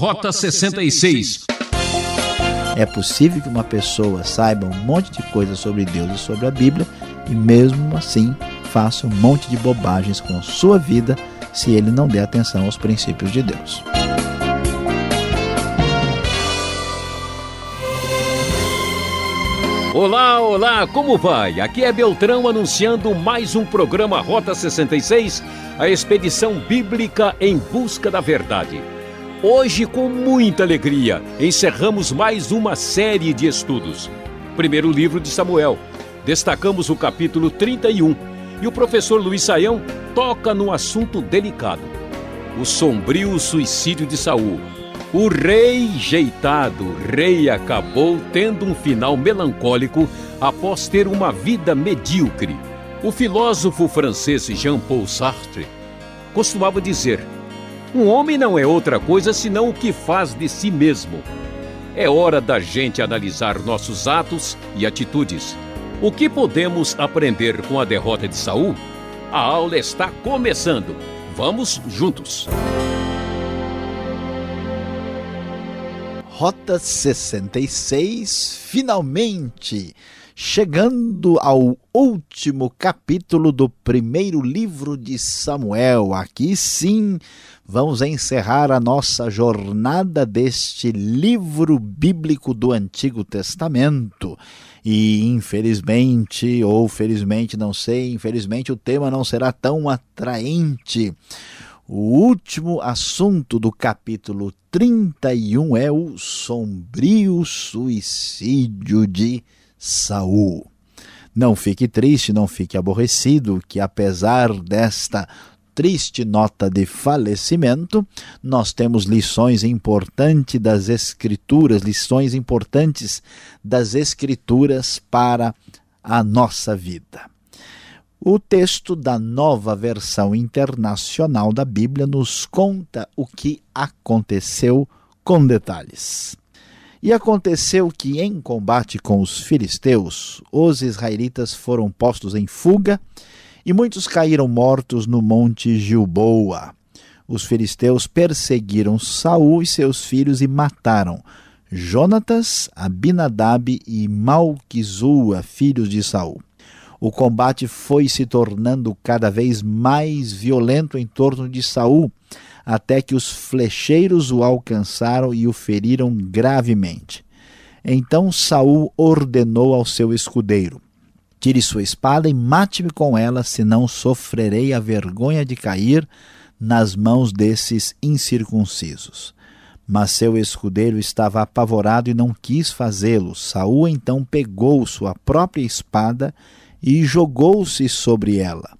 Rota 0.00 0.32
66. 0.32 1.44
É 2.74 2.86
possível 2.86 3.42
que 3.42 3.50
uma 3.50 3.62
pessoa 3.62 4.24
saiba 4.24 4.66
um 4.66 4.74
monte 4.82 5.12
de 5.12 5.22
coisas 5.24 5.58
sobre 5.58 5.84
Deus 5.84 6.10
e 6.12 6.16
sobre 6.16 6.46
a 6.46 6.50
Bíblia 6.50 6.86
e 7.28 7.34
mesmo 7.34 7.94
assim 7.94 8.34
faça 8.72 9.06
um 9.06 9.10
monte 9.10 9.50
de 9.50 9.58
bobagens 9.58 10.18
com 10.18 10.40
sua 10.40 10.78
vida 10.78 11.16
se 11.52 11.72
ele 11.72 11.90
não 11.90 12.08
der 12.08 12.22
atenção 12.22 12.64
aos 12.64 12.78
princípios 12.78 13.30
de 13.30 13.42
Deus. 13.42 13.84
Olá, 19.92 20.40
olá, 20.40 20.86
como 20.86 21.18
vai? 21.18 21.60
Aqui 21.60 21.84
é 21.84 21.92
Beltrão 21.92 22.48
anunciando 22.48 23.14
mais 23.14 23.54
um 23.54 23.66
programa 23.66 24.18
Rota 24.22 24.54
66, 24.54 25.42
a 25.78 25.90
expedição 25.90 26.58
bíblica 26.58 27.36
em 27.38 27.58
busca 27.58 28.10
da 28.10 28.22
verdade. 28.22 28.80
Hoje, 29.42 29.86
com 29.86 30.08
muita 30.08 30.62
alegria, 30.62 31.22
encerramos 31.38 32.12
mais 32.12 32.52
uma 32.52 32.76
série 32.76 33.32
de 33.32 33.46
estudos. 33.46 34.10
Primeiro 34.56 34.90
livro 34.90 35.18
de 35.18 35.28
Samuel. 35.28 35.78
Destacamos 36.24 36.90
o 36.90 36.96
capítulo 36.96 37.50
31 37.50 38.14
e 38.60 38.66
o 38.66 38.72
professor 38.72 39.20
Luiz 39.20 39.42
Saião 39.42 39.80
toca 40.14 40.52
num 40.52 40.70
assunto 40.70 41.22
delicado: 41.22 41.82
o 42.60 42.64
sombrio 42.66 43.38
suicídio 43.38 44.06
de 44.06 44.16
Saul 44.16 44.60
o 45.12 45.26
rei 45.26 45.88
jeitado, 45.98 46.94
rei 47.12 47.50
acabou 47.50 48.20
tendo 48.32 48.64
um 48.64 48.72
final 48.72 49.16
melancólico 49.16 50.08
após 50.40 50.86
ter 50.86 51.08
uma 51.08 51.32
vida 51.32 51.74
medíocre. 51.74 52.56
O 53.02 53.10
filósofo 53.10 53.88
francês 53.88 54.46
Jean-Paul 54.46 55.08
Sartre 55.08 55.66
costumava 56.32 56.80
dizer: 56.80 57.18
Um 57.92 58.06
homem 58.06 58.38
não 58.38 58.56
é 58.56 58.64
outra 58.64 59.00
coisa 59.00 59.32
senão 59.32 59.68
o 59.68 59.74
que 59.74 59.92
faz 59.92 60.32
de 60.32 60.48
si 60.48 60.70
mesmo. 60.70 61.22
É 61.96 62.08
hora 62.08 62.40
da 62.40 62.60
gente 62.60 63.02
analisar 63.02 63.58
nossos 63.58 64.06
atos 64.06 64.56
e 64.76 64.86
atitudes. 64.86 65.56
O 66.00 66.12
que 66.12 66.28
podemos 66.28 66.94
aprender 66.98 67.60
com 67.62 67.80
a 67.80 67.84
derrota 67.84 68.28
de 68.28 68.36
Saul? 68.36 68.76
A 69.32 69.40
aula 69.40 69.76
está 69.76 70.08
começando. 70.22 70.96
Vamos 71.34 71.80
juntos. 71.88 72.48
Rota 76.28 76.78
66, 76.78 78.60
finalmente 78.66 79.94
chegando 80.34 81.38
ao 81.40 81.76
último 81.92 82.72
capítulo 82.78 83.52
do 83.52 83.68
primeiro 83.68 84.40
livro 84.40 84.96
de 84.96 85.18
Samuel. 85.18 86.14
Aqui 86.14 86.56
sim 86.56 87.18
vamos 87.64 88.02
encerrar 88.02 88.72
a 88.72 88.80
nossa 88.80 89.30
jornada 89.30 90.24
deste 90.26 90.90
livro 90.92 91.78
bíblico 91.78 92.52
do 92.54 92.72
Antigo 92.72 93.24
Testamento. 93.24 94.38
E 94.84 95.26
infelizmente, 95.26 96.64
ou 96.64 96.88
felizmente, 96.88 97.56
não 97.56 97.72
sei, 97.72 98.12
infelizmente 98.12 98.72
o 98.72 98.76
tema 98.76 99.10
não 99.10 99.24
será 99.24 99.52
tão 99.52 99.88
atraente 99.88 101.14
o 101.92 102.20
último 102.20 102.80
assunto 102.80 103.58
do 103.58 103.72
capítulo 103.72 104.52
31 104.70 105.76
é 105.76 105.90
o 105.90 106.16
sombrio 106.16 107.44
suicídio 107.44 109.08
de 109.08 109.42
Saul. 109.80 110.70
Não 111.34 111.56
fique 111.56 111.88
triste, 111.88 112.34
não 112.34 112.46
fique 112.46 112.76
aborrecido, 112.76 113.62
que 113.66 113.80
apesar 113.80 114.52
desta 114.52 115.26
triste 115.74 116.24
nota 116.24 116.68
de 116.68 116.84
falecimento, 116.84 118.06
nós 118.42 118.74
temos 118.74 119.04
lições 119.04 119.64
importantes 119.64 120.60
das 120.60 120.90
Escrituras, 120.90 121.80
lições 121.80 122.34
importantes 122.34 123.22
das 123.64 123.94
Escrituras 123.94 125.00
para 125.10 125.54
a 126.04 126.22
nossa 126.22 126.76
vida. 126.76 127.30
O 128.20 128.38
texto 128.38 128.94
da 128.94 129.18
nova 129.18 129.74
versão 129.74 130.34
internacional 130.34 131.54
da 131.54 131.64
Bíblia 131.64 132.06
nos 132.06 132.44
conta 132.44 133.08
o 133.16 133.26
que 133.26 133.62
aconteceu 133.74 134.86
com 135.24 135.46
detalhes. 135.46 136.36
E 137.02 137.12
aconteceu 137.12 137.90
que, 137.96 138.20
em 138.20 138.40
combate 138.40 138.98
com 138.98 139.20
os 139.20 139.40
filisteus, 139.40 140.42
os 140.52 140.82
israelitas 140.82 141.54
foram 141.54 141.90
postos 141.90 142.34
em 142.34 142.46
fuga 142.46 143.00
e 143.64 143.72
muitos 143.72 144.06
caíram 144.06 144.46
mortos 144.46 145.06
no 145.06 145.22
monte 145.22 145.78
Gilboa. 145.78 146.74
Os 147.26 147.44
filisteus 147.44 148.06
perseguiram 148.06 148.98
Saul 148.98 149.62
e 149.62 149.66
seus 149.66 150.04
filhos 150.04 150.42
e 150.42 150.48
mataram 150.48 151.22
Jonatas, 151.72 152.68
Abinadab 152.74 153.80
e 153.86 154.08
Malquizua, 154.08 155.42
filhos 155.42 155.88
de 155.88 156.02
Saul 156.02 156.40
o 157.00 157.10
combate 157.10 157.66
foi 157.66 158.08
se 158.08 158.26
tornando 158.26 158.94
cada 159.02 159.30
vez 159.30 159.62
mais 159.62 160.32
violento 160.32 160.98
em 160.98 161.06
torno 161.06 161.48
de 161.48 161.62
Saul, 161.62 162.12
até 162.64 163.00
que 163.02 163.14
os 163.14 163.30
flecheiros 163.30 164.30
o 164.30 164.42
alcançaram 164.42 165.34
e 165.34 165.46
o 165.46 165.52
feriram 165.52 166.14
gravemente. 166.14 167.24
Então 167.84 168.30
Saul 168.30 168.92
ordenou 168.96 169.74
ao 169.74 169.84
seu 169.84 170.12
escudeiro: 170.12 170.80
Tire 171.38 171.62
sua 171.62 171.82
espada 171.82 172.28
e 172.28 172.34
mate-me 172.34 172.90
com 172.90 173.16
ela, 173.16 173.42
senão 173.42 173.88
sofrerei 173.88 174.72
a 174.72 174.80
vergonha 174.80 175.44
de 175.44 175.56
cair 175.56 176.06
nas 176.60 176.94
mãos 176.94 177.32
desses 177.32 177.94
incircuncisos. 178.02 179.34
Mas 179.88 180.12
seu 180.12 180.36
escudeiro 180.36 180.98
estava 180.98 181.40
apavorado 181.40 182.10
e 182.10 182.14
não 182.14 182.34
quis 182.40 182.70
fazê-lo. 182.70 183.34
Saul 183.34 183.88
então 183.88 184.24
pegou 184.24 184.86
sua 184.86 185.14
própria 185.24 185.62
espada 185.62 186.34
e 186.82 187.04
jogou-se 187.04 187.88
sobre 187.88 188.38
ela. 188.38 188.79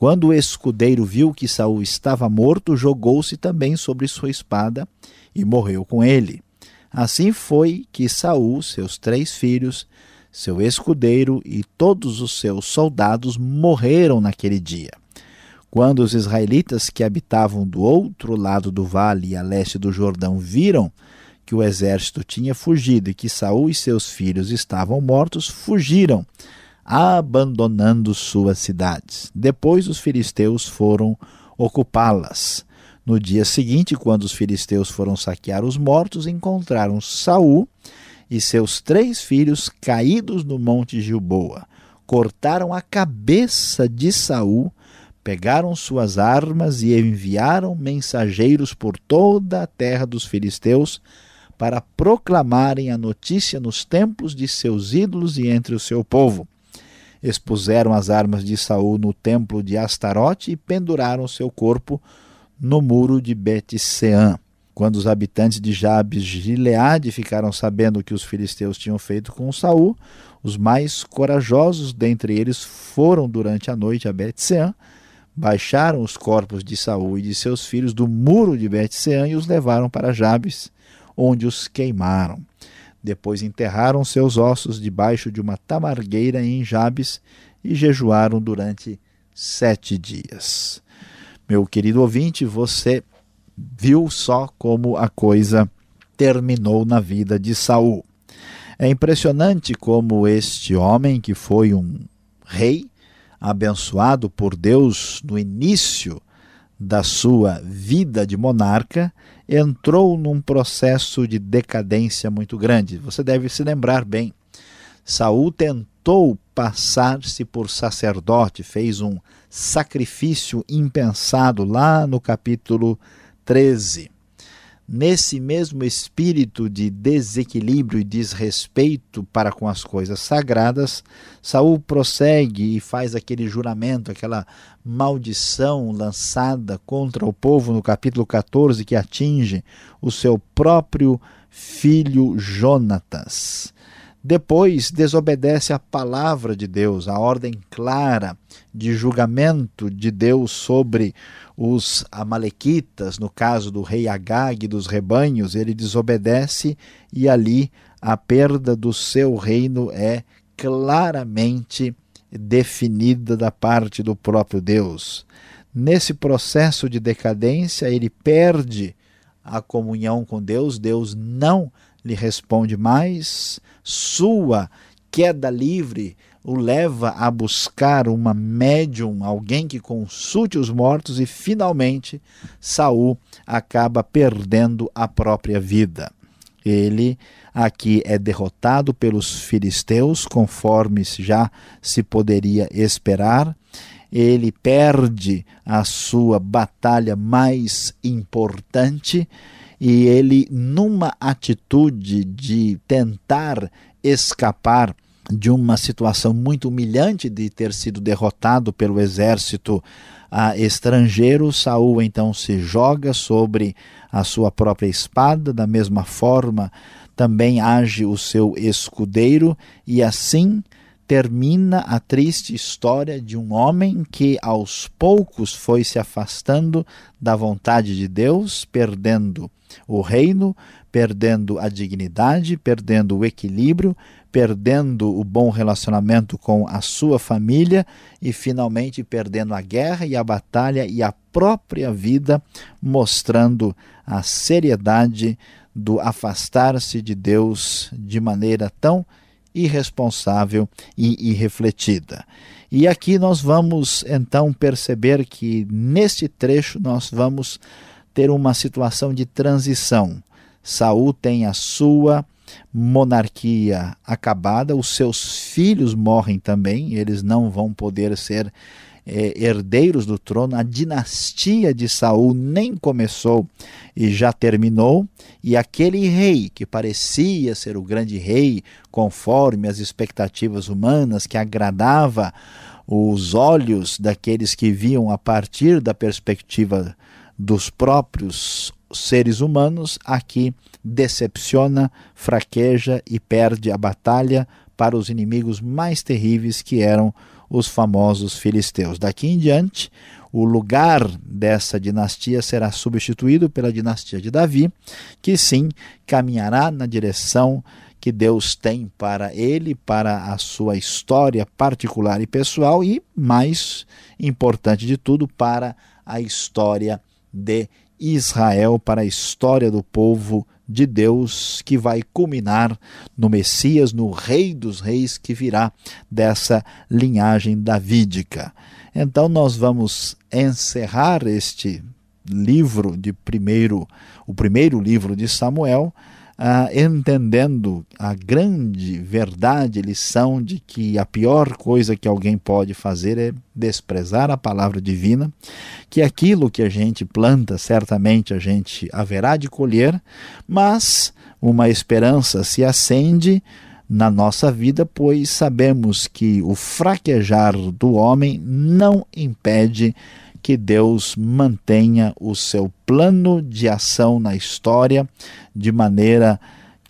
Quando 0.00 0.28
o 0.28 0.32
escudeiro 0.32 1.04
viu 1.04 1.30
que 1.30 1.46
Saul 1.46 1.82
estava 1.82 2.26
morto, 2.26 2.74
jogou-se 2.74 3.36
também 3.36 3.76
sobre 3.76 4.08
sua 4.08 4.30
espada 4.30 4.88
e 5.34 5.44
morreu 5.44 5.84
com 5.84 6.02
ele. 6.02 6.42
Assim 6.90 7.32
foi 7.32 7.84
que 7.92 8.08
Saul, 8.08 8.62
seus 8.62 8.96
três 8.96 9.34
filhos, 9.34 9.86
seu 10.32 10.58
escudeiro 10.62 11.42
e 11.44 11.62
todos 11.76 12.22
os 12.22 12.40
seus 12.40 12.64
soldados 12.64 13.36
morreram 13.36 14.22
naquele 14.22 14.58
dia. 14.58 14.90
Quando 15.70 15.98
os 15.98 16.14
israelitas 16.14 16.88
que 16.88 17.04
habitavam 17.04 17.68
do 17.68 17.82
outro 17.82 18.34
lado 18.36 18.72
do 18.72 18.86
vale, 18.86 19.36
a 19.36 19.42
leste 19.42 19.78
do 19.78 19.92
Jordão, 19.92 20.38
viram 20.38 20.90
que 21.44 21.54
o 21.54 21.62
exército 21.62 22.24
tinha 22.24 22.54
fugido 22.54 23.10
e 23.10 23.14
que 23.14 23.28
Saul 23.28 23.68
e 23.68 23.74
seus 23.74 24.08
filhos 24.08 24.50
estavam 24.50 24.98
mortos, 24.98 25.46
fugiram 25.46 26.24
abandonando 26.92 28.12
suas 28.12 28.58
cidades. 28.58 29.30
Depois 29.32 29.86
os 29.86 30.00
filisteus 30.00 30.66
foram 30.66 31.16
ocupá-las. 31.56 32.66
No 33.06 33.20
dia 33.20 33.44
seguinte, 33.44 33.94
quando 33.94 34.24
os 34.24 34.32
filisteus 34.32 34.90
foram 34.90 35.14
saquear 35.14 35.64
os 35.64 35.76
mortos, 35.76 36.26
encontraram 36.26 37.00
Saul 37.00 37.68
e 38.28 38.40
seus 38.40 38.80
três 38.80 39.22
filhos 39.22 39.70
caídos 39.80 40.42
no 40.42 40.58
monte 40.58 41.00
Gilboa. 41.00 41.64
Cortaram 42.08 42.74
a 42.74 42.82
cabeça 42.82 43.88
de 43.88 44.10
Saul, 44.10 44.72
pegaram 45.22 45.76
suas 45.76 46.18
armas 46.18 46.82
e 46.82 46.98
enviaram 46.98 47.76
mensageiros 47.76 48.74
por 48.74 48.98
toda 48.98 49.62
a 49.62 49.66
terra 49.68 50.04
dos 50.04 50.24
filisteus 50.24 51.00
para 51.56 51.80
proclamarem 51.80 52.90
a 52.90 52.98
notícia 52.98 53.60
nos 53.60 53.84
templos 53.84 54.34
de 54.34 54.48
seus 54.48 54.92
ídolos 54.92 55.38
e 55.38 55.46
entre 55.46 55.72
o 55.72 55.78
seu 55.78 56.02
povo 56.02 56.48
expuseram 57.22 57.92
as 57.92 58.10
armas 58.10 58.44
de 58.44 58.56
Saul 58.56 58.98
no 58.98 59.12
templo 59.12 59.62
de 59.62 59.76
Astarote 59.76 60.52
e 60.52 60.56
penduraram 60.56 61.28
seu 61.28 61.50
corpo 61.50 62.00
no 62.60 62.80
muro 62.80 63.20
de 63.20 63.34
Bet-Sean. 63.34 64.38
Quando 64.74 64.96
os 64.96 65.06
habitantes 65.06 65.60
de 65.60 65.72
Jabes 65.72 66.22
Gileade 66.22 67.12
ficaram 67.12 67.52
sabendo 67.52 68.00
o 68.00 68.04
que 68.04 68.14
os 68.14 68.22
filisteus 68.22 68.78
tinham 68.78 68.98
feito 68.98 69.32
com 69.32 69.52
Saul, 69.52 69.96
os 70.42 70.56
mais 70.56 71.04
corajosos 71.04 71.92
dentre 71.92 72.38
eles 72.38 72.62
foram 72.62 73.28
durante 73.28 73.70
a 73.70 73.76
noite 73.76 74.08
a 74.08 74.12
Bet-Sean, 74.12 74.74
baixaram 75.36 76.02
os 76.02 76.16
corpos 76.16 76.64
de 76.64 76.76
Saul 76.76 77.18
e 77.18 77.22
de 77.22 77.34
seus 77.34 77.66
filhos 77.66 77.92
do 77.92 78.08
muro 78.08 78.56
de 78.56 78.68
Bet-Sean 78.68 79.28
e 79.28 79.36
os 79.36 79.46
levaram 79.46 79.90
para 79.90 80.12
Jabes, 80.12 80.70
onde 81.16 81.46
os 81.46 81.68
queimaram. 81.68 82.40
Depois 83.02 83.42
enterraram 83.42 84.04
seus 84.04 84.36
ossos 84.36 84.80
debaixo 84.80 85.30
de 85.30 85.40
uma 85.40 85.56
tamargueira 85.56 86.44
em 86.44 86.64
Jabes 86.64 87.20
e 87.64 87.74
jejuaram 87.74 88.40
durante 88.40 89.00
sete 89.34 89.96
dias. 89.96 90.82
Meu 91.48 91.66
querido 91.66 92.00
ouvinte, 92.00 92.44
você 92.44 93.02
viu 93.56 94.08
só 94.10 94.48
como 94.58 94.96
a 94.96 95.08
coisa 95.08 95.70
terminou 96.16 96.84
na 96.84 97.00
vida 97.00 97.38
de 97.38 97.54
Saul. 97.54 98.04
É 98.78 98.88
impressionante 98.88 99.74
como 99.74 100.26
este 100.26 100.74
homem, 100.74 101.20
que 101.20 101.34
foi 101.34 101.74
um 101.74 102.00
rei, 102.46 102.88
abençoado 103.40 104.28
por 104.28 104.54
Deus 104.54 105.22
no 105.24 105.38
início 105.38 106.20
da 106.78 107.02
sua 107.02 107.60
vida 107.62 108.26
de 108.26 108.36
monarca, 108.36 109.12
entrou 109.50 110.16
num 110.16 110.40
processo 110.40 111.26
de 111.26 111.38
decadência 111.38 112.30
muito 112.30 112.56
grande. 112.56 112.98
Você 112.98 113.24
deve 113.24 113.48
se 113.48 113.64
lembrar 113.64 114.04
bem. 114.04 114.32
Saul 115.04 115.50
tentou 115.50 116.38
passar-se 116.54 117.44
por 117.44 117.68
sacerdote, 117.68 118.62
fez 118.62 119.00
um 119.00 119.18
sacrifício 119.48 120.64
impensado 120.68 121.64
lá 121.64 122.06
no 122.06 122.20
capítulo 122.20 122.96
13 123.44 124.10
nesse 124.92 125.38
mesmo 125.38 125.84
espírito 125.84 126.68
de 126.68 126.90
desequilíbrio 126.90 128.00
e 128.00 128.04
desrespeito 128.04 129.22
para 129.32 129.52
com 129.52 129.68
as 129.68 129.84
coisas 129.84 130.18
sagradas, 130.18 131.04
Saul 131.40 131.78
prossegue 131.78 132.76
e 132.76 132.80
faz 132.80 133.14
aquele 133.14 133.46
juramento, 133.46 134.10
aquela 134.10 134.44
maldição 134.84 135.92
lançada 135.92 136.80
contra 136.84 137.24
o 137.24 137.32
povo 137.32 137.72
no 137.72 137.80
capítulo 137.80 138.26
14 138.26 138.84
que 138.84 138.96
atinge 138.96 139.62
o 140.02 140.10
seu 140.10 140.40
próprio 140.56 141.20
filho 141.48 142.36
Jonatas. 142.36 143.72
Depois 144.22 144.90
desobedece 144.90 145.72
a 145.72 145.78
palavra 145.78 146.54
de 146.54 146.66
Deus, 146.66 147.08
a 147.08 147.18
ordem 147.18 147.54
clara 147.70 148.36
de 148.72 148.92
julgamento 148.92 149.90
de 149.90 150.10
Deus 150.10 150.50
sobre 150.50 151.14
os 151.56 152.04
amalequitas, 152.12 153.18
no 153.18 153.30
caso 153.30 153.70
do 153.70 153.80
rei 153.80 154.08
Agag 154.08 154.68
dos 154.68 154.86
rebanhos, 154.86 155.54
ele 155.54 155.72
desobedece 155.72 156.76
e 157.10 157.30
ali 157.30 157.72
a 158.00 158.14
perda 158.14 158.76
do 158.76 158.92
seu 158.92 159.36
reino 159.36 159.90
é 159.90 160.22
claramente 160.54 161.96
definida 162.30 163.38
da 163.38 163.50
parte 163.50 164.02
do 164.02 164.14
próprio 164.14 164.60
Deus. 164.60 165.26
Nesse 165.74 166.12
processo 166.12 166.90
de 166.90 167.00
decadência, 167.00 167.88
ele 167.88 168.10
perde 168.10 168.94
a 169.42 169.62
comunhão 169.62 170.24
com 170.24 170.42
Deus, 170.42 170.78
Deus 170.78 171.14
não 171.14 171.72
lhe 172.04 172.14
responde 172.14 172.76
mais, 172.76 173.60
sua 173.82 174.70
queda 175.10 175.50
livre 175.50 176.16
o 176.42 176.56
leva 176.56 177.10
a 177.10 177.30
buscar 177.30 178.08
uma 178.08 178.32
médium, 178.32 179.22
alguém 179.24 179.68
que 179.68 179.78
consulte 179.78 180.58
os 180.58 180.70
mortos 180.70 181.20
e 181.20 181.26
finalmente 181.26 182.20
Saul 182.58 183.18
acaba 183.46 184.02
perdendo 184.02 184.90
a 184.94 185.06
própria 185.06 185.60
vida. 185.60 186.10
Ele 186.64 187.18
aqui 187.52 188.02
é 188.04 188.18
derrotado 188.18 188.94
pelos 188.94 189.42
filisteus, 189.42 190.24
conforme 190.26 191.02
já 191.04 191.50
se 191.80 192.02
poderia 192.02 192.68
esperar. 192.72 193.56
Ele 194.12 194.50
perde 194.50 195.46
a 195.64 195.84
sua 195.84 196.38
batalha 196.38 197.14
mais 197.14 197.94
importante 198.02 199.28
e 199.80 200.06
ele, 200.06 200.46
numa 200.50 201.14
atitude 201.18 202.22
de 202.22 202.78
tentar 202.86 203.70
escapar 204.02 204.94
de 205.30 205.50
uma 205.50 205.76
situação 205.76 206.34
muito 206.34 206.68
humilhante 206.68 207.30
de 207.30 207.48
ter 207.48 207.72
sido 207.72 208.00
derrotado 208.00 208.72
pelo 208.72 209.00
exército 209.00 209.82
a 210.30 210.56
estrangeiro, 210.56 211.52
Saul 211.52 212.02
então 212.02 212.34
se 212.34 212.58
joga 212.60 213.12
sobre 213.14 213.74
a 214.12 214.22
sua 214.22 214.50
própria 214.50 214.86
espada, 214.86 215.52
da 215.52 215.66
mesma 215.66 216.04
forma 216.04 216.70
também 217.16 217.60
age 217.60 218.04
o 218.04 218.16
seu 218.16 218.54
escudeiro, 218.56 219.56
e 219.86 220.02
assim 220.02 220.62
termina 221.06 221.80
a 221.80 221.98
triste 221.98 222.54
história 222.54 223.20
de 223.20 223.36
um 223.36 223.52
homem 223.52 224.04
que 224.10 224.38
aos 224.40 224.88
poucos 224.98 225.52
foi 225.52 225.82
se 225.82 225.98
afastando 225.98 226.86
da 227.20 227.34
vontade 227.34 227.96
de 227.96 228.06
Deus, 228.06 228.64
perdendo 228.64 229.50
o 229.86 230.00
reino, 230.00 230.56
perdendo 230.90 231.58
a 231.58 231.68
dignidade, 231.68 232.56
perdendo 232.56 233.18
o 233.18 233.24
equilíbrio, 233.24 233.96
perdendo 234.30 235.18
o 235.18 235.24
bom 235.24 235.50
relacionamento 235.50 236.38
com 236.38 236.66
a 236.68 236.80
sua 236.80 237.18
família 237.18 237.86
e 238.22 238.32
finalmente 238.32 239.02
perdendo 239.02 239.54
a 239.54 239.60
guerra 239.60 240.06
e 240.06 240.14
a 240.14 240.22
batalha 240.22 240.86
e 240.86 241.02
a 241.02 241.12
própria 241.32 241.92
vida, 241.92 242.42
mostrando 242.80 243.74
a 244.06 244.22
seriedade 244.22 245.38
do 245.74 246.00
afastar-se 246.00 247.00
de 247.00 247.14
Deus 247.14 247.90
de 247.92 248.20
maneira 248.20 248.70
tão 248.80 249.04
irresponsável 249.54 250.68
e 250.96 251.30
irrefletida. 251.30 252.24
E 252.70 252.86
aqui 252.86 253.18
nós 253.18 253.40
vamos 253.40 254.04
então 254.06 254.52
perceber 254.52 255.24
que 255.24 255.66
neste 255.70 256.28
trecho 256.28 256.78
nós 256.80 257.10
vamos 257.10 257.58
ter 258.12 258.30
uma 258.30 258.54
situação 258.54 259.12
de 259.14 259.24
transição. 259.24 260.22
Saul 260.62 261.12
tem 261.12 261.46
a 261.46 261.52
sua 261.52 262.24
monarquia 262.72 263.96
acabada, 264.04 264.76
os 264.76 264.88
seus 264.88 265.38
filhos 265.38 265.94
morrem 265.94 266.38
também, 266.38 266.94
eles 266.94 267.22
não 267.22 267.50
vão 267.50 267.72
poder 267.72 268.16
ser 268.16 268.52
é, 269.06 269.32
herdeiros 269.36 270.06
do 270.06 270.18
trono. 270.18 270.56
A 270.56 270.62
dinastia 270.62 271.72
de 271.72 271.88
Saul 271.88 272.34
nem 272.34 272.76
começou 272.76 273.46
e 273.96 274.10
já 274.10 274.32
terminou, 274.32 275.06
e 275.42 275.56
aquele 275.56 276.06
rei 276.08 276.50
que 276.52 276.66
parecia 276.66 277.54
ser 277.54 277.76
o 277.76 277.82
grande 277.82 278.18
rei, 278.18 278.62
conforme 278.90 279.68
as 279.68 279.78
expectativas 279.78 280.68
humanas, 280.68 281.26
que 281.26 281.38
agradava 281.38 282.32
os 282.86 283.34
olhos 283.34 283.98
daqueles 283.98 284.54
que 284.54 284.70
viam 284.70 285.10
a 285.10 285.18
partir 285.18 285.80
da 285.80 285.94
perspectiva 285.94 286.96
dos 287.40 287.70
próprios 287.70 288.70
seres 288.92 289.40
humanos, 289.40 289.98
aqui 290.04 290.54
decepciona, 290.84 291.90
fraqueja 292.14 293.02
e 293.08 293.18
perde 293.18 293.70
a 293.70 293.78
batalha 293.78 294.46
para 294.76 294.96
os 294.96 295.08
inimigos 295.08 295.60
mais 295.60 296.02
terríveis 296.02 296.60
que 296.60 296.82
eram 296.82 297.14
os 297.48 297.66
famosos 297.66 298.36
filisteus. 298.36 298.98
Daqui 298.98 299.26
em 299.26 299.38
diante, 299.38 299.90
o 300.30 300.44
lugar 300.44 301.08
dessa 301.18 301.80
dinastia 301.80 302.42
será 302.42 302.70
substituído 302.70 303.48
pela 303.48 303.72
dinastia 303.72 304.20
de 304.20 304.30
Davi, 304.30 304.70
que 305.22 305.36
sim 305.36 305.70
caminhará 306.06 306.70
na 306.70 306.84
direção 306.84 307.64
que 307.98 308.12
Deus 308.12 308.54
tem 308.54 308.90
para 308.98 309.34
ele, 309.34 309.74
para 309.74 310.32
a 310.32 310.38
sua 310.38 310.76
história 310.76 311.46
particular 311.56 312.20
e 312.20 312.26
pessoal 312.26 312.84
e, 312.84 313.02
mais 313.16 313.86
importante 314.18 314.86
de 314.86 314.96
tudo, 314.96 315.26
para 315.26 315.74
a 316.04 316.20
história 316.20 317.00
de 317.32 317.68
Israel, 317.98 318.78
para 318.78 319.02
a 319.02 319.04
história 319.04 319.70
do 319.70 319.82
povo 319.82 320.46
de 320.66 320.86
Deus 320.86 321.60
que 321.64 321.76
vai 321.76 322.02
culminar 322.12 322.78
no 323.18 323.28
Messias, 323.28 323.92
no 323.92 324.10
Rei 324.10 324.54
dos 324.54 324.80
Reis 324.80 325.18
que 325.18 325.34
virá 325.34 325.72
dessa 326.10 326.64
linhagem 326.88 327.60
davídica. 327.60 328.52
Então 328.94 329.28
nós 329.28 329.56
vamos 329.56 330.16
encerrar 330.32 331.26
este 331.26 331.82
livro 332.28 332.96
de 332.96 333.12
primeiro, 333.12 333.86
o 334.26 334.32
primeiro 334.32 334.80
livro 334.80 335.16
de 335.16 335.26
Samuel, 335.26 335.92
ah, 336.42 336.70
entendendo 336.74 337.84
a 337.98 338.14
grande 338.14 338.98
verdade, 338.98 339.82
lição 339.82 340.42
de 340.42 340.58
que 340.58 340.98
a 340.98 341.04
pior 341.04 341.54
coisa 341.58 341.94
que 341.94 342.08
alguém 342.08 342.38
pode 342.38 342.72
fazer 342.72 343.18
é 343.18 343.32
desprezar 343.54 344.30
a 344.30 344.38
palavra 344.38 344.80
divina, 344.80 345.30
que 345.90 346.00
aquilo 346.00 346.50
que 346.50 346.62
a 346.62 346.68
gente 346.70 347.04
planta, 347.04 347.58
certamente 347.58 348.32
a 348.32 348.38
gente 348.38 348.88
haverá 348.90 349.36
de 349.36 349.50
colher, 349.50 350.00
mas 350.48 351.12
uma 351.42 351.68
esperança 351.68 352.42
se 352.42 352.64
acende 352.64 353.42
na 353.86 354.10
nossa 354.10 354.50
vida, 354.50 354.86
pois 354.86 355.28
sabemos 355.28 356.06
que 356.06 356.40
o 356.40 356.54
fraquejar 356.54 357.54
do 357.54 357.92
homem 357.92 358.40
não 358.42 359.06
impede 359.14 359.94
que 360.50 360.56
Deus 360.56 361.14
mantenha 361.16 362.12
o 362.18 362.34
seu 362.34 362.72
plano 362.84 363.40
de 363.40 363.68
ação 363.68 364.18
na 364.18 364.34
história 364.34 365.08
de 365.54 365.70
maneira 365.70 366.40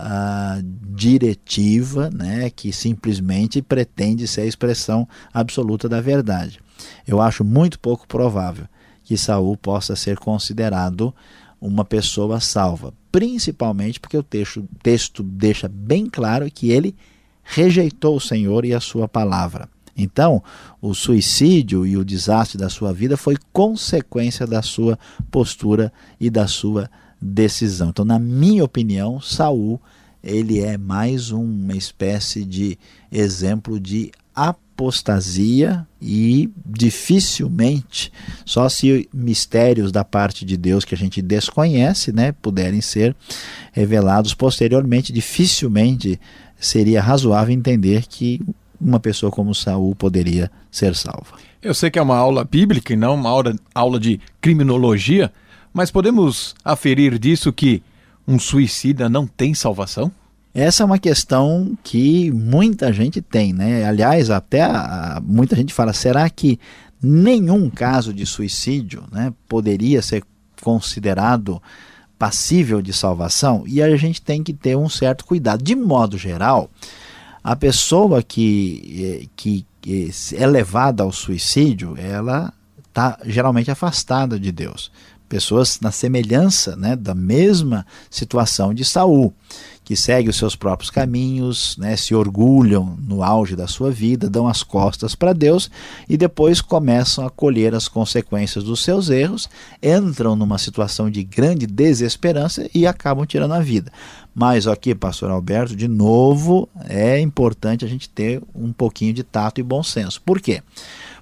diretiva, 0.96 2.10
né, 2.10 2.50
que 2.50 2.72
simplesmente 2.72 3.62
pretende 3.62 4.28
ser 4.28 4.42
a 4.42 4.46
expressão 4.46 5.08
absoluta 5.34 5.90
da 5.90 6.02
verdade. 6.02 6.60
Eu 7.08 7.22
acho 7.22 7.44
muito 7.44 7.80
pouco 7.80 8.08
provável 8.08 8.66
que 9.04 9.18
Saul 9.18 9.58
possa 9.58 9.96
ser 9.96 10.18
considerado 10.18 11.13
uma 11.60 11.86
pessoa 11.86 12.40
salva, 12.40 12.94
principalmente 13.12 14.00
porque 14.00 14.18
o 14.18 14.24
texto, 14.24 14.68
texto 14.82 15.24
deixa 15.24 15.68
bem 15.68 16.08
claro 16.10 16.50
que 16.52 16.70
ele 16.70 16.96
rejeitou 17.44 18.18
o 18.18 18.22
Senhor 18.22 18.66
e 18.66 18.74
a 18.74 18.80
sua 18.80 19.08
palavra. 19.08 19.70
Então, 19.96 20.44
o 20.82 20.94
suicídio 20.94 21.86
e 21.86 21.96
o 21.96 22.04
desastre 22.04 22.58
da 22.58 22.70
sua 22.70 22.92
vida 22.92 23.16
foi 23.16 23.38
consequência 23.52 24.48
da 24.48 24.62
sua 24.62 24.98
postura 25.30 25.93
e 26.19 26.30
da 26.30 26.48
sua 26.48 26.89
decisão. 27.24 27.90
Então, 27.90 28.04
na 28.04 28.20
minha 28.20 28.64
opinião, 28.64 29.22
Saul 29.22 29.80
ele 30.24 30.62
é 30.62 30.78
mais 30.78 31.32
uma 31.32 31.76
espécie 31.76 32.46
de 32.46 32.78
exemplo 33.12 33.78
de 33.78 34.10
apostasia 34.34 35.86
e 36.02 36.50
dificilmente, 36.66 38.12
só 38.46 38.70
se 38.70 39.08
mistérios 39.14 39.92
da 39.92 40.04
parte 40.04 40.46
de 40.46 40.56
Deus 40.56 40.86
que 40.86 40.96
a 40.96 40.98
gente 40.98 41.22
desconhece, 41.22 42.14
né, 42.14 42.32
puderem 42.32 42.80
ser 42.80 43.16
revelados 43.74 44.34
posteriormente, 44.34 45.12
dificilmente 45.12 46.20
seria 46.58 47.02
razoável 47.02 47.54
entender 47.54 48.06
que 48.08 48.42
uma 48.80 49.00
pessoa 49.00 49.32
como 49.32 49.54
Saul 49.54 49.94
poderia 49.94 50.50
ser 50.72 50.96
salva. 50.96 51.38
Eu 51.62 51.74
sei 51.74 51.92
que 51.92 52.00
é 52.00 52.02
uma 52.02 52.18
aula 52.18 52.44
bíblica 52.44 52.94
e 52.94 52.98
não 52.98 53.16
uma 53.16 53.30
aula, 53.30 53.56
aula 53.74 54.00
de 54.00 54.20
criminologia, 54.42 55.32
mas 55.74 55.90
podemos 55.90 56.56
aferir 56.64 57.18
disso 57.18 57.52
que 57.52 57.82
um 58.28 58.38
suicida 58.38 59.10
não 59.10 59.26
tem 59.26 59.54
salvação? 59.54 60.12
Essa 60.54 60.84
é 60.84 60.86
uma 60.86 61.00
questão 61.00 61.76
que 61.84 62.30
muita 62.30 62.94
gente 62.94 63.22
tem, 63.22 63.52
né? 63.52 63.84
Aliás, 63.86 64.30
até 64.30 64.62
a, 64.62 65.20
muita 65.26 65.56
gente 65.56 65.74
fala: 65.74 65.92
será 65.94 66.30
que 66.30 66.60
nenhum 67.02 67.70
caso 67.72 68.14
de 68.14 68.24
suicídio 68.26 69.04
né, 69.12 69.34
poderia 69.50 70.02
ser 70.04 70.24
considerado 70.62 71.60
passível 72.20 72.84
de 72.84 72.94
salvação? 72.94 73.64
E 73.66 73.82
a 73.82 73.98
gente 73.98 74.22
tem 74.22 74.44
que 74.44 74.54
ter 74.54 74.78
um 74.78 74.88
certo 74.88 75.26
cuidado. 75.26 75.64
De 75.64 75.76
modo 75.76 76.20
geral, 76.20 76.70
a 77.44 77.56
pessoa 77.56 78.22
que, 78.22 79.28
que, 79.36 79.66
que 79.82 80.12
é 80.36 80.46
levada 80.46 81.02
ao 81.02 81.12
suicídio, 81.12 81.96
ela 81.98 82.54
está 82.88 83.18
geralmente 83.26 83.72
afastada 83.72 84.40
de 84.40 84.52
Deus 84.52 84.92
pessoas 85.34 85.80
na 85.82 85.89
semelhança 85.89 86.76
né, 86.76 86.96
da 86.96 87.15
mesma 87.15 87.88
situação 88.08 88.72
de 88.72 88.86
Saul, 88.86 89.34
que 89.84 89.96
segue 89.96 90.30
os 90.30 90.38
seus 90.38 90.56
próprios 90.56 90.91
caminhos, 90.91 91.76
né, 91.76 91.96
se 91.98 92.13
orgulham 92.13 92.96
no 93.02 93.24
auge 93.24 93.56
da 93.56 93.65
sua 93.65 93.89
vida, 93.89 94.30
dão 94.30 94.48
as 94.48 94.62
costas 94.62 95.15
para 95.15 95.34
Deus 95.34 95.72
e 96.08 96.17
depois 96.17 96.62
começam 96.62 97.26
a 97.26 97.32
colher 97.32 97.74
as 97.74 97.88
consequências 97.88 98.63
dos 98.63 98.84
seus 98.84 99.10
erros, 99.10 99.50
entram 99.82 100.36
numa 100.36 100.60
situação 100.60 101.10
de 101.10 101.24
grande 101.24 101.65
desesperança 101.65 102.69
e 102.72 102.86
acabam 102.86 103.26
tirando 103.26 103.56
a 103.56 103.60
vida. 103.60 103.91
Mas 104.36 104.67
aqui, 104.67 104.93
pastor 104.93 105.32
Alberto, 105.32 105.76
de 105.76 105.88
novo, 105.88 106.69
é 106.88 107.19
importante 107.19 107.84
a 107.84 107.88
gente 107.88 108.08
ter 108.08 108.39
um 108.54 108.72
pouquinho 108.72 109.13
de 109.13 109.24
tato 109.24 109.60
e 109.60 109.63
bom 109.63 109.82
senso. 109.82 110.22
Por 110.22 110.39
quê? 110.39 110.62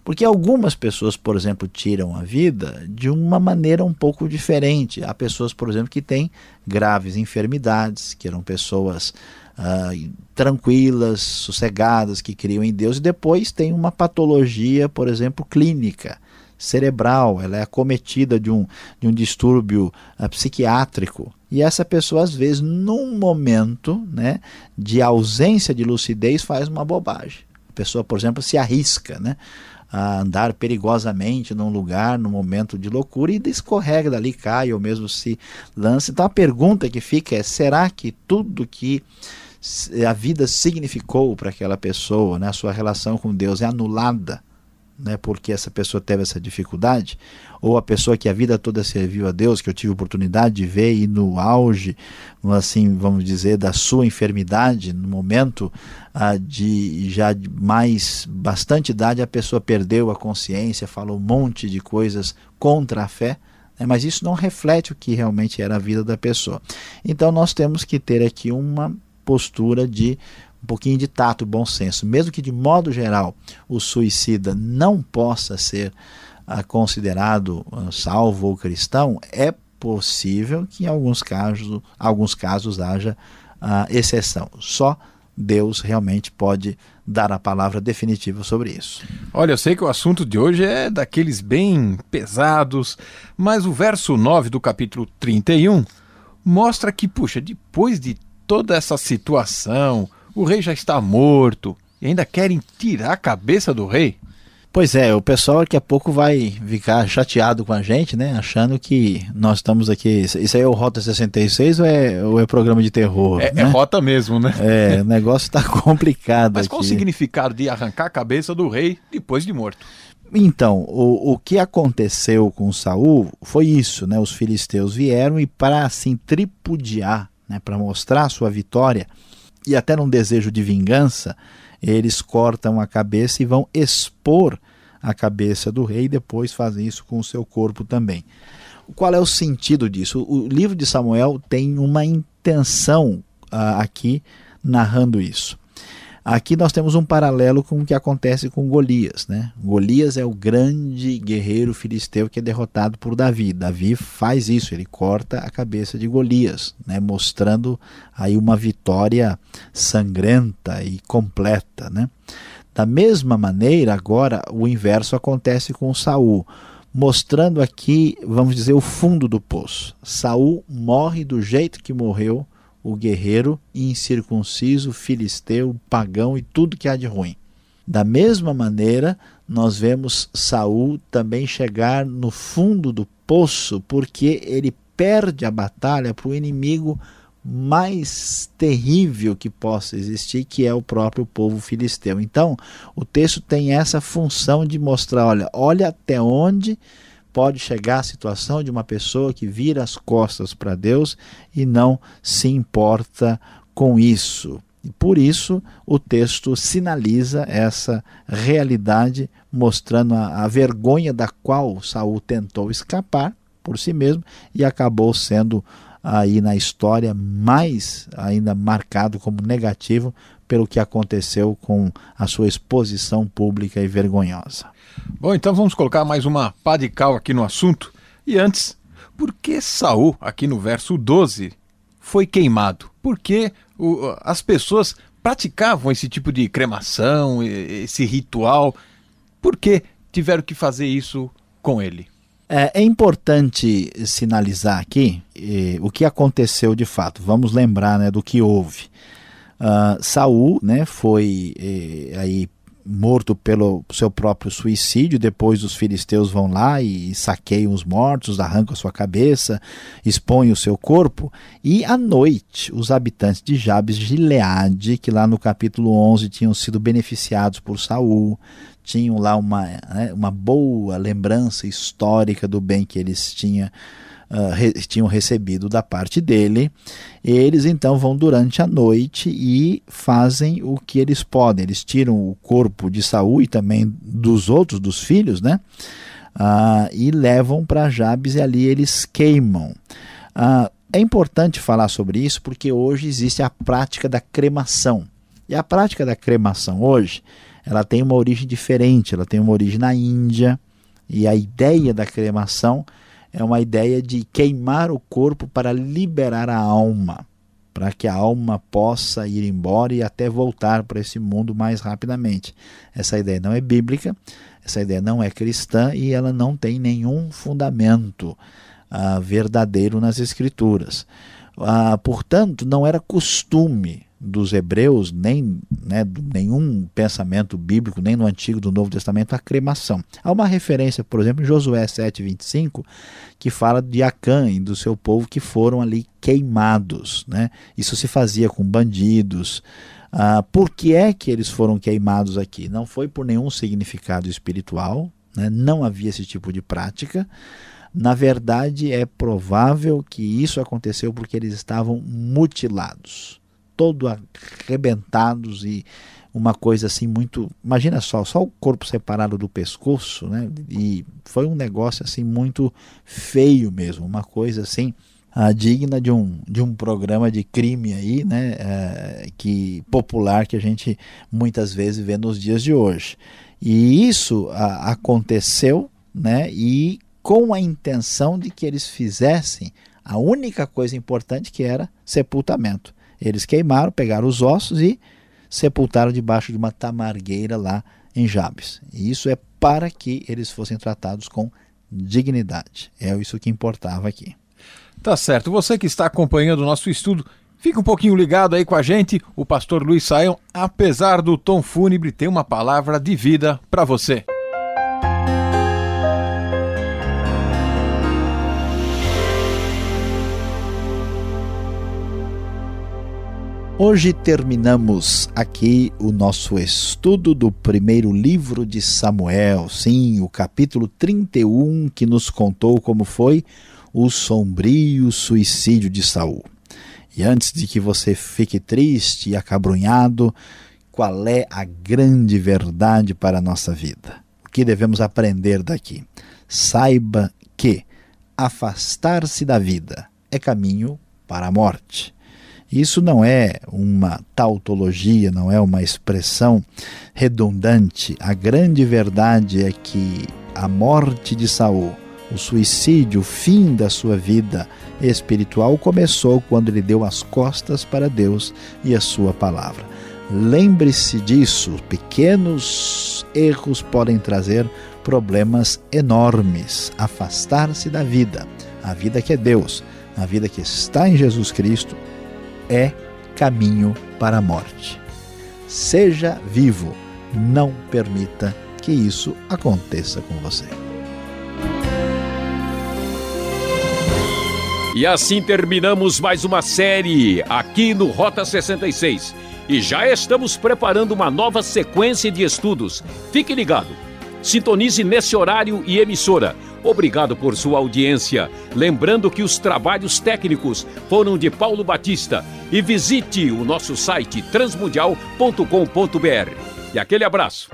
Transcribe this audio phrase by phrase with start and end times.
[0.03, 5.03] Porque algumas pessoas, por exemplo, tiram a vida de uma maneira um pouco diferente.
[5.03, 6.31] Há pessoas, por exemplo, que têm
[6.65, 9.13] graves enfermidades, que eram pessoas
[9.57, 16.17] uh, tranquilas, sossegadas, que criam em Deus, e depois tem uma patologia, por exemplo, clínica
[16.57, 18.67] cerebral, ela é acometida de um,
[18.99, 21.33] de um distúrbio uh, psiquiátrico.
[21.49, 24.39] E essa pessoa, às vezes, num momento né,
[24.77, 27.39] de ausência de lucidez, faz uma bobagem.
[27.69, 29.35] A pessoa, por exemplo, se arrisca, né?
[29.91, 35.09] A andar perigosamente num lugar, num momento de loucura, e escorrega dali, cai ou mesmo
[35.09, 35.37] se
[35.75, 36.11] lança.
[36.11, 39.03] Então a pergunta que fica é: será que tudo que
[40.07, 44.41] a vida significou para aquela pessoa, né, a sua relação com Deus é anulada
[44.97, 47.17] né, porque essa pessoa teve essa dificuldade,
[47.61, 50.65] ou a pessoa que a vida toda serviu a Deus, que eu tive oportunidade de
[50.65, 51.95] ver e no auge,
[52.51, 55.71] assim, vamos dizer, da sua enfermidade, no momento
[56.13, 61.79] ah, de já mais bastante idade, a pessoa perdeu a consciência, falou um monte de
[61.79, 63.37] coisas contra a fé,
[63.79, 66.61] né, mas isso não reflete o que realmente era a vida da pessoa.
[67.03, 70.17] Então nós temos que ter aqui uma postura de
[70.63, 72.05] um pouquinho de tato, bom senso.
[72.05, 73.35] Mesmo que de modo geral
[73.67, 75.91] o suicida não possa ser
[76.45, 83.17] ah, considerado ah, salvo ou cristão, é possível que em alguns casos, alguns casos haja
[83.59, 84.49] ah, exceção.
[84.59, 84.97] Só
[85.35, 89.03] Deus realmente pode dar a palavra definitiva sobre isso.
[89.33, 92.97] Olha, eu sei que o assunto de hoje é daqueles bem pesados,
[93.35, 95.83] mas o verso 9 do capítulo 31
[96.43, 102.25] mostra que, puxa, depois de toda essa situação, o rei já está morto e ainda
[102.25, 104.17] querem tirar a cabeça do rei?
[104.73, 108.37] Pois é, o pessoal daqui a pouco vai ficar chateado com a gente, né?
[108.37, 110.21] Achando que nós estamos aqui.
[110.21, 113.41] Isso aí é o Rota 66 ou é, ou é programa de terror?
[113.41, 113.63] É, né?
[113.63, 114.53] é rota mesmo, né?
[114.59, 116.53] É, o negócio está complicado.
[116.53, 116.69] Mas aqui.
[116.69, 119.85] qual o significado de arrancar a cabeça do rei depois de morto?
[120.33, 124.17] Então, o, o que aconteceu com Saul foi isso, né?
[124.17, 127.59] Os filisteus vieram e para assim tripudiar, né?
[127.59, 129.05] para mostrar sua vitória
[129.65, 131.35] e até num desejo de vingança,
[131.81, 134.59] eles cortam a cabeça e vão expor
[135.01, 138.23] a cabeça do rei e depois fazem isso com o seu corpo também.
[138.95, 140.23] Qual é o sentido disso?
[140.27, 144.21] O livro de Samuel tem uma intenção uh, aqui
[144.63, 145.57] narrando isso.
[146.23, 149.25] Aqui nós temos um paralelo com o que acontece com Golias.
[149.27, 149.51] Né?
[149.57, 153.51] Golias é o grande guerreiro filisteu que é derrotado por Davi.
[153.51, 156.99] Davi faz isso, ele corta a cabeça de Golias, né?
[156.99, 157.79] mostrando
[158.15, 159.37] aí uma vitória
[159.73, 161.89] sangrenta e completa.
[161.89, 162.07] Né?
[162.73, 166.45] Da mesma maneira, agora o inverso acontece com Saul,
[166.93, 169.95] mostrando aqui, vamos dizer, o fundo do poço.
[170.03, 172.45] Saul morre do jeito que morreu
[172.83, 177.35] o guerreiro incircunciso, filisteu, pagão e tudo que há de ruim.
[177.87, 179.17] Da mesma maneira,
[179.47, 186.29] nós vemos Saul também chegar no fundo do poço, porque ele perde a batalha para
[186.29, 186.99] o inimigo
[187.43, 192.21] mais terrível que possa existir, que é o próprio povo filisteu.
[192.21, 192.55] Então,
[192.95, 196.77] o texto tem essa função de mostrar, olha, olha até onde
[197.33, 201.17] pode chegar a situação de uma pessoa que vira as costas para Deus
[201.55, 203.39] e não se importa
[203.73, 204.61] com isso.
[204.83, 212.19] E por isso o texto sinaliza essa realidade, mostrando a, a vergonha da qual Saul
[212.19, 215.63] tentou escapar por si mesmo e acabou sendo
[216.03, 220.13] aí na história mais ainda marcado como negativo
[220.51, 224.65] pelo que aconteceu com a sua exposição pública e vergonhosa.
[225.17, 227.93] Bom, então vamos colocar mais uma pá de cal aqui no assunto.
[228.27, 228.77] E antes,
[229.15, 231.53] por que Saul, aqui no verso 12,
[232.01, 232.89] foi queimado?
[233.01, 238.75] Por que o, as pessoas praticavam esse tipo de cremação, esse ritual?
[239.41, 242.09] Por que tiveram que fazer isso com ele?
[242.49, 247.21] É, é importante sinalizar aqui eh, o que aconteceu de fato.
[247.23, 248.91] Vamos lembrar né, do que houve.
[249.61, 252.49] Uh, Saul né, foi eh, aí
[252.83, 255.19] morto pelo seu próprio suicídio.
[255.19, 259.61] Depois os filisteus vão lá e saqueiam os mortos, arrancam a sua cabeça,
[260.05, 261.31] expõem o seu corpo.
[261.63, 266.53] E à noite, os habitantes de Jabes de Gileade, que lá no capítulo 11 tinham
[266.53, 268.39] sido beneficiados por Saul,
[268.83, 273.69] tinham lá uma, né, uma boa lembrança histórica do bem que eles tinham
[274.31, 276.71] uh, re, tinham recebido da parte dele,
[277.23, 281.63] eles então vão durante a noite e fazem o que eles podem.
[281.63, 285.59] Eles tiram o corpo de Saul e também dos outros, dos filhos, né?
[286.33, 289.75] Uh, e levam para Jabes e ali eles queimam.
[290.35, 295.03] Uh, é importante falar sobre isso porque hoje existe a prática da cremação.
[295.47, 297.21] E a prática da cremação hoje,
[297.65, 300.57] ela tem uma origem diferente, ela tem uma origem na Índia,
[301.09, 302.85] e a ideia da cremação
[303.33, 307.25] é uma ideia de queimar o corpo para liberar a alma,
[307.73, 312.53] para que a alma possa ir embora e até voltar para esse mundo mais rapidamente.
[312.93, 314.15] Essa ideia não é bíblica,
[314.63, 318.37] essa ideia não é cristã e ela não tem nenhum fundamento
[318.91, 321.05] uh, verdadeiro nas Escrituras.
[321.57, 328.61] Uh, portanto, não era costume dos hebreus, nem né, nenhum pensamento bíblico, nem no Antigo
[328.61, 330.03] do Novo Testamento, a cremação.
[330.23, 332.85] Há uma referência, por exemplo, em Josué 7,25,
[333.39, 337.25] que fala de Acã e do seu povo que foram ali queimados.
[337.27, 337.49] Né?
[337.75, 339.63] Isso se fazia com bandidos.
[340.11, 342.69] Ah, por que é que eles foram queimados aqui?
[342.69, 345.49] Não foi por nenhum significado espiritual, né?
[345.49, 347.27] não havia esse tipo de prática.
[347.93, 353.40] Na verdade, é provável que isso aconteceu porque eles estavam mutilados
[353.81, 355.83] todo arrebentados e
[356.31, 357.49] uma coisa assim muito.
[357.65, 360.51] Imagina só, só o corpo separado do pescoço, né?
[360.69, 362.71] E foi um negócio assim muito
[363.03, 364.93] feio mesmo, uma coisa assim.
[365.33, 370.57] Ah, digna de um, de um programa de crime aí, né, é, que popular que
[370.57, 370.99] a gente
[371.31, 373.15] muitas vezes vê nos dias de hoje.
[373.61, 379.71] E isso aconteceu, né, e com a intenção de que eles fizessem
[380.03, 382.93] a única coisa importante que era sepultamento.
[383.21, 384.99] Eles queimaram, pegaram os ossos e
[385.49, 387.83] sepultaram debaixo de uma tamargueira lá
[388.15, 388.81] em Jabes.
[388.91, 391.51] E isso é para que eles fossem tratados com
[391.91, 392.91] dignidade.
[392.99, 394.35] É isso que importava aqui.
[395.03, 395.51] Tá certo.
[395.51, 397.25] Você que está acompanhando o nosso estudo,
[397.61, 401.61] Fica um pouquinho ligado aí com a gente, o pastor Luiz Saião, apesar do tom
[401.61, 404.25] fúnebre, tem uma palavra de vida para você.
[413.83, 421.89] Hoje terminamos aqui o nosso estudo do primeiro livro de Samuel, sim, o capítulo 31,
[421.89, 423.43] que nos contou como foi
[423.91, 426.43] o sombrio suicídio de Saul.
[427.17, 430.31] E antes de que você fique triste e acabrunhado,
[430.91, 434.23] qual é a grande verdade para a nossa vida?
[434.45, 436.03] O que devemos aprender daqui?
[436.47, 437.83] Saiba que
[438.37, 442.13] afastar-se da vida é caminho para a morte.
[442.71, 446.63] Isso não é uma tautologia, não é uma expressão
[447.13, 448.15] redundante.
[448.19, 451.91] A grande verdade é que a morte de Saul,
[452.31, 454.69] o suicídio, o fim da sua vida
[455.01, 458.53] espiritual começou quando ele deu as costas para Deus
[458.85, 459.83] e a sua palavra.
[460.31, 464.65] Lembre-se disso, pequenos erros podem trazer
[465.03, 466.93] problemas enormes.
[466.97, 468.47] Afastar-se da vida,
[468.81, 469.83] a vida que é Deus,
[470.15, 471.97] a vida que está em Jesus Cristo,
[472.71, 472.93] é
[473.35, 474.99] caminho para a morte.
[475.67, 476.95] Seja vivo,
[477.33, 480.65] não permita que isso aconteça com você.
[484.95, 489.35] E assim terminamos mais uma série aqui no Rota 66.
[489.67, 493.03] E já estamos preparando uma nova sequência de estudos.
[493.31, 493.89] Fique ligado.
[494.41, 498.49] Sintonize nesse horário e emissora Obrigado por sua audiência.
[498.75, 502.43] Lembrando que os trabalhos técnicos foram de Paulo Batista.
[502.71, 506.51] E visite o nosso site transmundial.com.br.
[506.93, 507.69] E aquele abraço.